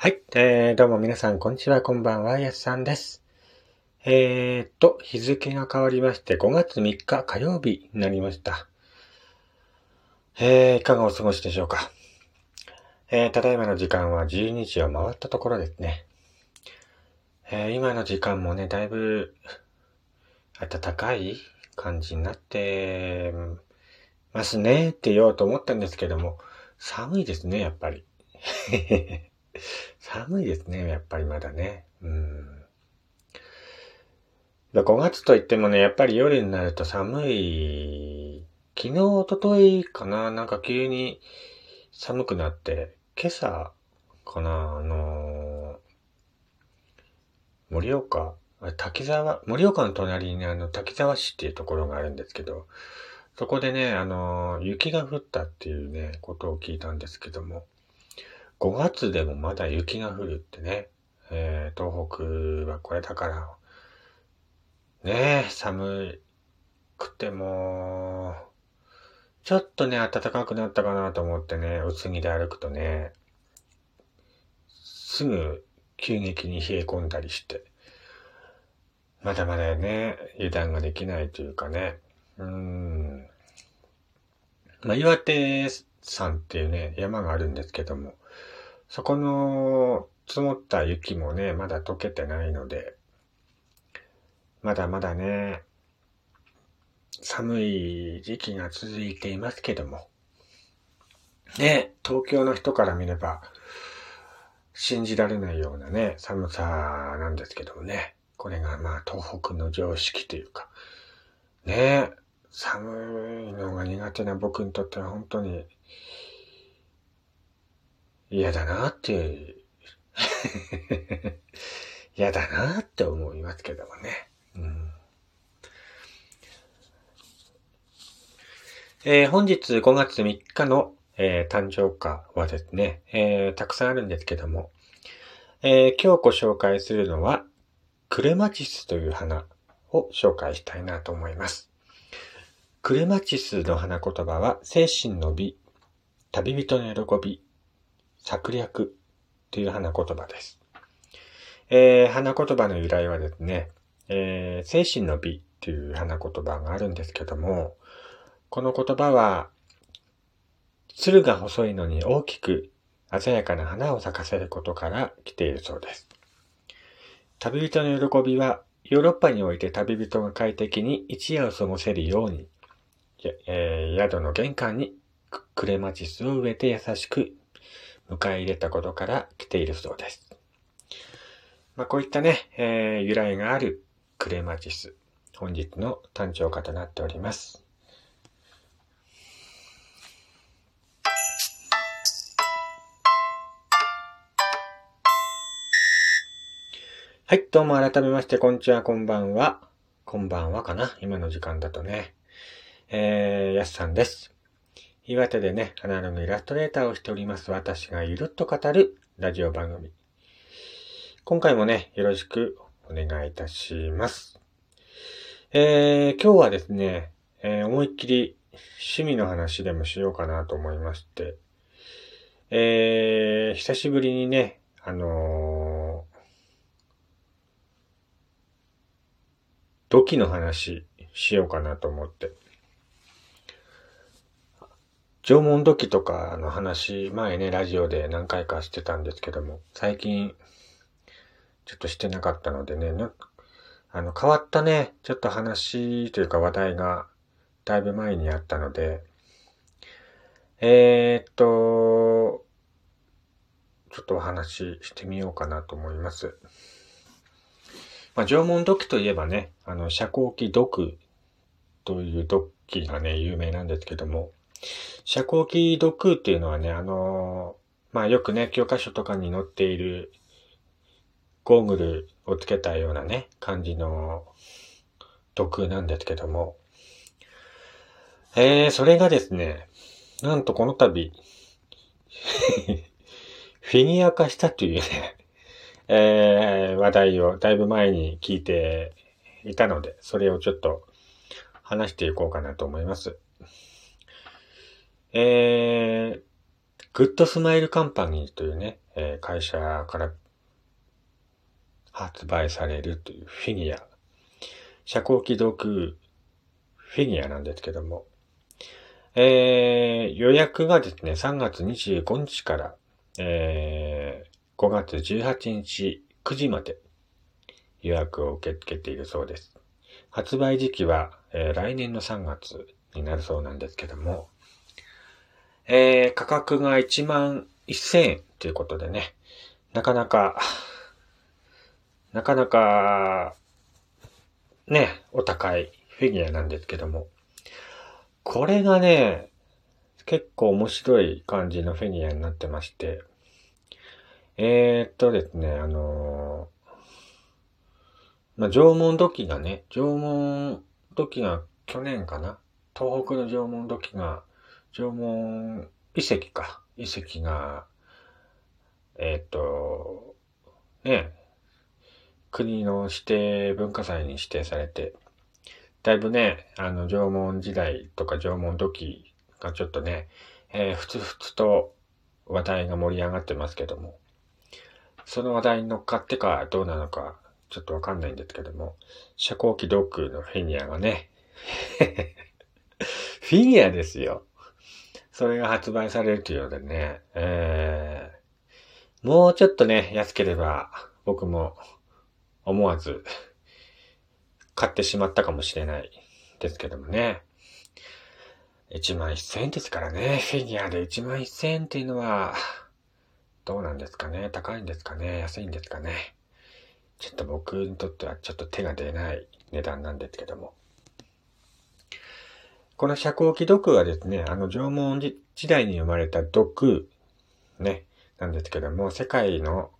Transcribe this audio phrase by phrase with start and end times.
[0.00, 3.20] はい、えー、どうも皆さん、こんにちは、こんばんは、やすさんです。
[4.04, 8.68] えーっと、日付が変わりまして、5月3日火曜日になりました。
[10.38, 11.90] えー、いかがお過ごしでしょうか。
[13.10, 16.06] えー、ただいまの時間は12時を回ったところですね。
[17.50, 19.34] えー、今の時間もね、だいぶ
[20.60, 21.38] 暖かい
[21.74, 23.34] 感じになって
[24.32, 26.38] ますねって言おうと思ったんですけども、
[26.78, 28.04] 寒いですね、やっぱり。
[29.98, 31.84] 寒いですね、やっぱりまだね。
[32.02, 32.64] うん。
[34.74, 38.44] 5月といってもね、やっぱり夜になると寒い。
[38.76, 41.20] 昨日、おとといかな、なんか急に
[41.92, 43.72] 寒くなって、今朝
[44.24, 48.34] かな、あのー、盛岡、
[48.76, 52.66] 滝沢、盛岡の隣にあの、滝沢市っていうところがあるんですけど、
[53.36, 57.64] そこでね、あのー、雪が降ったっていうね、ことを聞いたんですけども、
[58.60, 60.88] 5月でもまだ雪が降るってね、
[61.30, 62.08] えー、東
[62.64, 63.48] 北はこれだから、
[65.04, 66.20] ねえ、寒
[66.96, 68.34] くても、
[69.44, 73.12] ちょっとね、暖かくなったかなと思ってね、薄着で歩くとね、
[74.68, 75.64] すぐ
[75.96, 77.62] 急激に冷え込んだりして、
[79.22, 81.98] まだまだね、油断ができないというかね、
[82.38, 83.26] うーん。
[84.82, 85.68] まあ、岩手
[86.02, 88.14] 山っていうね、山があるんですけども、
[88.88, 92.94] そこの積もった雪もね、まだ溶けてないので、
[94.62, 95.62] まだまだね、
[97.20, 100.08] 寒い時期が続いていますけども、
[101.58, 103.42] ね、東京の人から見れば、
[104.74, 106.62] 信じられないようなね、寒さ
[107.18, 110.68] なんですけどもね、これがまあ東北の常識というか、
[111.64, 112.10] ね、
[112.50, 115.64] 寒いのが苦手な僕にとっては本当に
[118.30, 119.56] 嫌だなって
[122.16, 124.28] 嫌だなって思いますけどもね。
[124.56, 124.92] うん、
[129.04, 134.70] えー、本日5月3日の、えー、誕生花はですね、えー、たくさんあるんですけども、
[135.62, 137.44] え今日ご紹介するのは、
[138.08, 139.44] クレマチスという花
[139.90, 141.70] を紹介したいなと思います。
[142.82, 145.56] クレマチスの花言葉は、精神の美、
[146.30, 147.42] 旅人の喜び、
[148.28, 148.94] 策略
[149.50, 150.60] という花言葉です。
[151.70, 153.70] えー、花言葉の由来はですね、
[154.08, 157.74] えー、精神の美という花言葉があるんですけども、
[158.50, 159.48] この言葉は、
[160.94, 162.70] 鶴が細いのに大きく
[163.18, 166.06] 鮮やかな花を咲かせることから来ているそうです。
[167.38, 172.46] 旅人の喜びは、ヨーロッパにおいて旅人が快適に一夜を過ごせるように、
[173.46, 174.92] えー、宿の玄関に
[175.54, 177.32] クレマチスを植えて優しく
[178.10, 180.26] 迎え入れたことから来ているそうです。
[181.76, 183.84] まあ、こういったね、えー、由来がある
[184.18, 184.94] クレマチス、
[185.36, 187.64] 本日の誕生花となっております。
[197.26, 199.60] はい、どうも改めまして、こんにちは、こんばんは。
[200.06, 200.96] こんばんはかな？
[201.02, 202.14] 今の時間だとね。
[202.88, 204.34] えー、やすさんです。
[205.10, 209.90] 岩手でね、アナログイラストレーターをしております私がゆるっと語るラジオ番組。
[211.24, 212.58] 今回もね、よろしく
[212.90, 214.38] お願いいたします。
[215.50, 217.10] えー、今日はですね、
[217.42, 221.36] えー、思いっきり趣味の話でもしようかなと思いまして、
[222.50, 226.18] えー、久しぶりにね、あのー、
[229.88, 232.30] 土器の話しようかなと思って。
[235.28, 240.34] 縄文土器とかの話、前ね、ラジオで何回かしてたんですけども、最近、
[241.66, 242.94] ちょっとしてなかったのでね、
[243.92, 247.08] あの、変わったね、ちょっと話というか話題が、
[247.66, 249.02] だいぶ前にあったので、
[250.60, 252.46] えー、っと、
[253.90, 256.38] ちょっとお話ししてみようかなと思います。
[258.14, 260.98] まあ、縄文土器といえばね、あの、遮光器土器
[261.84, 264.30] という土器がね、有名なんですけども、
[265.04, 270.12] 遮光器ドクっていうのはね、あのー、まあよくね、教科書とかに載っている
[271.44, 274.26] ゴーグルをつけたようなね、感じの
[275.34, 276.56] 毒なんですけども、
[278.36, 279.68] えー、それがですね、
[280.22, 281.12] なんとこの度
[283.60, 285.16] フィギュア化したというね、
[285.88, 288.92] えー、話題をだいぶ前に聞いて
[289.44, 290.86] いたので、それをちょっと
[291.62, 293.16] 話していこうかなと思います。
[295.12, 300.12] えー、グッドスマイルカンパニーというね、えー、会社から
[301.92, 303.86] 発売されるというフィギュア。
[304.84, 305.98] 遮光器読
[306.76, 308.06] フィギュアなんですけども、
[309.14, 312.74] えー、予約がですね、3月25日から、
[313.18, 316.78] えー、5月18日9時まで
[317.82, 319.54] 予約を受け付けているそうです。
[320.10, 324.28] 発売時期は、えー、来年の3月になるそうなんですけども、
[325.70, 329.14] えー、価格が1万1000円ということでね、
[329.74, 330.40] なかなか、
[332.14, 333.34] なかなか、
[334.66, 337.06] ね、お高いフィギュアなんですけども、
[338.22, 339.28] これがね、
[340.06, 343.02] 結構面白い感じのフィギュアになってまして、
[344.38, 350.64] えー、っとですね、あのー、まあ、縄文土器がね、縄文
[350.94, 352.38] 土器が去年かな？
[352.74, 354.22] 東北の縄文土器が
[354.72, 356.60] 縄文遺跡か。
[356.76, 357.66] 遺跡が、
[358.96, 360.14] えっ、ー、と、
[360.84, 361.12] ね、
[362.30, 364.94] 国の指定文化財に指定されて、
[365.82, 370.08] だいぶね、あの、縄文時代とか縄文土器がちょっとね、
[370.52, 371.74] えー、ふつふつと
[372.26, 373.98] 話題が盛り上がってますけども、
[375.04, 377.16] その話題に乗っかってかどうなのか、
[377.50, 378.76] ちょっとわかんないんですけども、
[379.16, 381.10] 遮光器ドッグのフィギュアがね、
[383.22, 384.24] フィギュアですよ。
[385.18, 390.70] それが発売されるというのでね、えー、もうちょっとね、安ければ
[391.04, 391.56] 僕も
[392.44, 393.02] 思わず
[394.54, 395.90] 買ってしまったかもしれない
[396.38, 397.22] ですけどもね。
[398.70, 400.20] 1万1000円ですからね。
[400.30, 402.34] フィギュアで1万1000円っていうのは、
[403.44, 406.14] どうなんですかね高いんですかね安いんですかね
[407.00, 410.54] ちょっと僕にとってはちょっと手が出ない値段なんですけども。
[412.78, 416.88] この遮光器毒はですね、あの縄文時代に生まれた毒、
[417.58, 417.82] ね、
[418.18, 419.72] なんですけども、世界の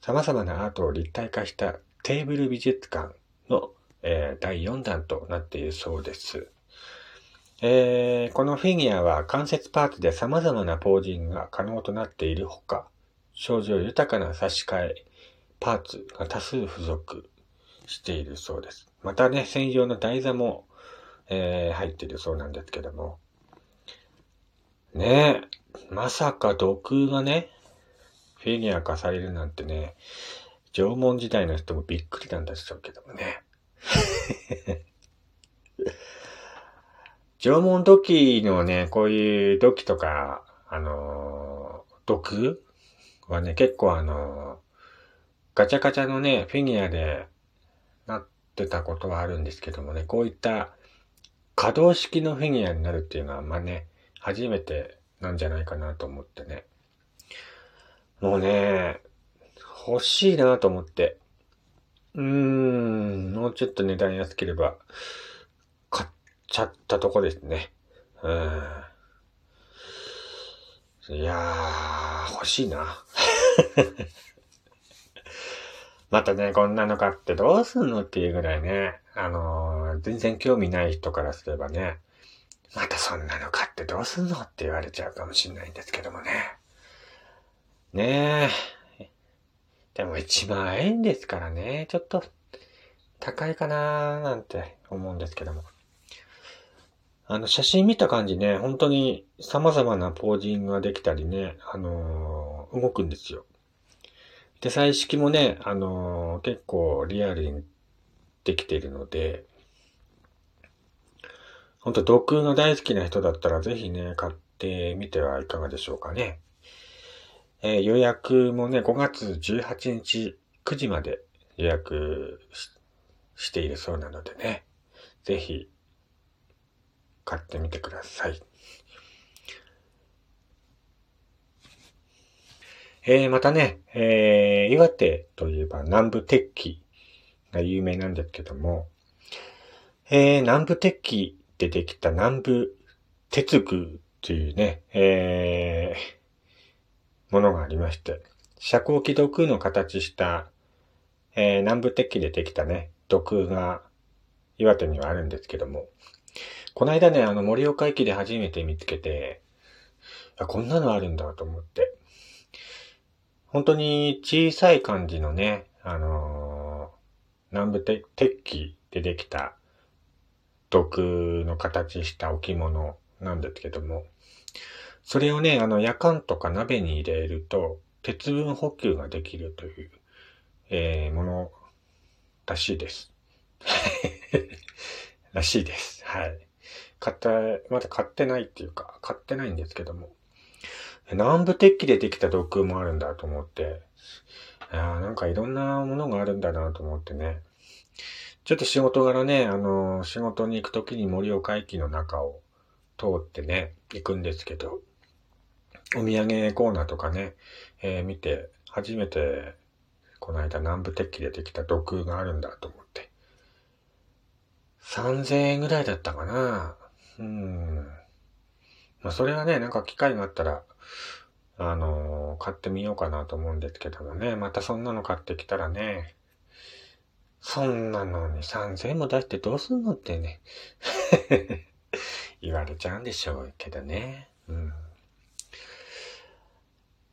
[0.00, 3.16] 様々なアートを立体化したテーブル美術館
[3.50, 3.72] の、
[4.02, 6.46] えー、第4弾となっているそうです。
[7.62, 12.86] えー、このフィギュアは関節パーツで様々なポージングが可能となっているほか、
[13.34, 14.94] 症状豊かな差し替え、
[15.58, 17.28] パーツが多数付属
[17.88, 18.86] しているそうです。
[19.02, 20.64] またね、専用の台座も
[21.28, 23.18] えー、入ってるそうなんですけども。
[24.94, 27.50] ねえ、まさか毒がね、
[28.36, 29.94] フィギュア化されるなんてね、
[30.72, 33.42] 縄文時代の人もびっくりなんでしょうけどもね。
[37.38, 42.62] 縄文土器のね、こういう土器とか、あのー、毒
[43.28, 44.58] はね、結構あのー、
[45.54, 47.26] ガチャガチャのね、フィギュアで
[48.06, 50.75] なってたことはあるんですけどもね、こういった
[51.56, 53.86] 可動式のフィギュアになるっていうのは、まあね、
[54.20, 56.66] 初めてなんじゃないかなと思ってね。
[58.20, 59.00] もうね、
[59.88, 61.16] 欲しいなと思って。
[62.14, 64.76] うーん、もうちょっと値段安ければ、
[65.90, 66.08] 買っ
[66.46, 67.72] ちゃったとこですね。
[68.22, 68.30] う
[71.14, 71.16] ん。
[71.16, 73.02] いやー、欲しいな。
[76.16, 79.00] またね、こんなの買ってどうすんのっていうぐらいね。
[79.14, 81.98] あのー、全然興味ない人からすればね、
[82.74, 86.30] またそんなの買ってどうすんのって言われちゃうかもしれないんですけどもね。
[87.92, 88.48] ね
[88.98, 89.10] え。
[89.92, 92.24] でも1万円ですからね、ちょっと
[93.20, 95.64] 高いかなーなんて思うんですけども。
[97.26, 103.44] あの、写真見た感じね、本当に様々なポージングができたりね、あのー、動くんですよ。
[104.60, 107.64] で、彩色もね、あのー、結構リアルに
[108.44, 109.44] できているので、
[111.80, 116.40] 本当毒が大好きな人だったらぜひね、買ってみてはいかがでしょうかね。
[117.62, 121.20] えー、予約もね、5月18日9時まで
[121.56, 122.40] 予約
[123.36, 124.64] しているそうなのでね、
[125.24, 125.68] ぜひ
[127.24, 128.40] 買ってみてください。
[133.08, 136.82] えー、またね、えー、岩手といえば南部鉄器
[137.52, 138.88] が有名なんですけども、
[140.10, 142.76] えー、南部鉄器でできた南部
[143.30, 148.22] 鉄具というね、えー、ものがありまして、
[148.58, 150.48] 遮光器土空の形した、
[151.36, 153.82] えー、南部鉄器でできたね、土空が
[154.58, 155.86] 岩手にはあるんですけども、
[156.74, 159.42] この間ね、あの盛岡駅で初めて見つけて、
[160.48, 161.96] こんなのあるんだと思って、
[163.46, 166.66] 本当に小さい感じのね、あのー
[167.52, 168.04] 南部鉄
[168.44, 169.56] 器でできた
[170.68, 174.04] 毒の形した置物なんですけども、
[175.02, 179.90] それをね、あの、夜間とか鍋に入れると、鉄分補給ができるという、
[180.70, 181.52] えー、もの
[182.46, 183.12] らしいです。
[185.32, 186.04] らしいです。
[186.04, 186.46] はい。
[186.98, 187.30] 買った、
[187.70, 190.15] まだ買ってないっていうか、買ってないんですけども。
[191.12, 193.82] 南部鉄器でできた毒もあるんだと思って、
[194.72, 197.40] いやなんかいろんなものがあるんだなと思ってね。
[198.44, 202.40] ちょっと仕事柄ね、あの、仕事に行くときに盛岡駅の中を
[202.96, 204.80] 通ってね、行くんですけど、
[205.96, 207.34] お土産コーナーとかね、
[207.82, 209.54] えー、見て、初めて、
[210.20, 213.10] この間南部鉄器でできた毒があるんだと思って。
[214.82, 216.76] 3000円ぐらいだったかな。
[217.18, 217.88] うん。
[219.02, 220.62] まあ、それはね、なんか機会があったら、
[221.58, 224.36] あのー、買ってみようかなと思うんですけどもね。
[224.36, 226.14] またそんなの買ってきたらね、
[227.40, 230.40] そんなのに3000円も出してどうすんのってね
[232.42, 234.28] 言われちゃうんでしょうけどね。
[234.48, 234.72] うん。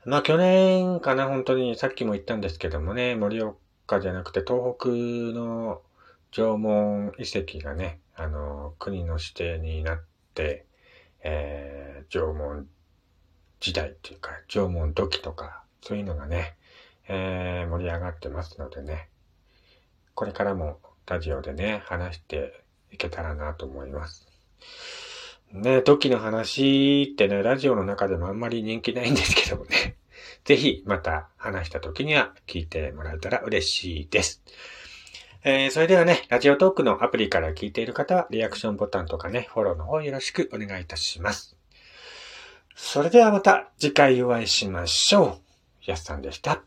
[0.06, 5.82] まあ去年かな、本当にさっきも言ったんですけどもね、盛岡じゃなくて東北の
[6.32, 10.66] 縄文遺跡がね、あの、国の指定になって、
[11.22, 12.68] えー、縄文
[13.64, 16.58] 時代っていうか、縄文土器とか、そういうのがね、
[17.08, 19.08] えー、盛り上がってますのでね、
[20.16, 24.28] これからもラジオでね、話していけたらなと思います。
[25.54, 29.96] ね、土器の話ってね、ラジオの中でもあんまり人気ないんですけどもね、
[30.44, 34.44] ぜひまた話した時には聞いてもらえたら嬉しいです。
[35.46, 41.56] えー、それではね、ラジオトークのアプリから聞いている方は、リアクションボタンとかね、フォローの方よろしくお願いいたします。
[42.76, 45.40] それではまた次回お会いしましょ
[45.86, 45.92] う。
[45.92, 46.64] やすさんでした。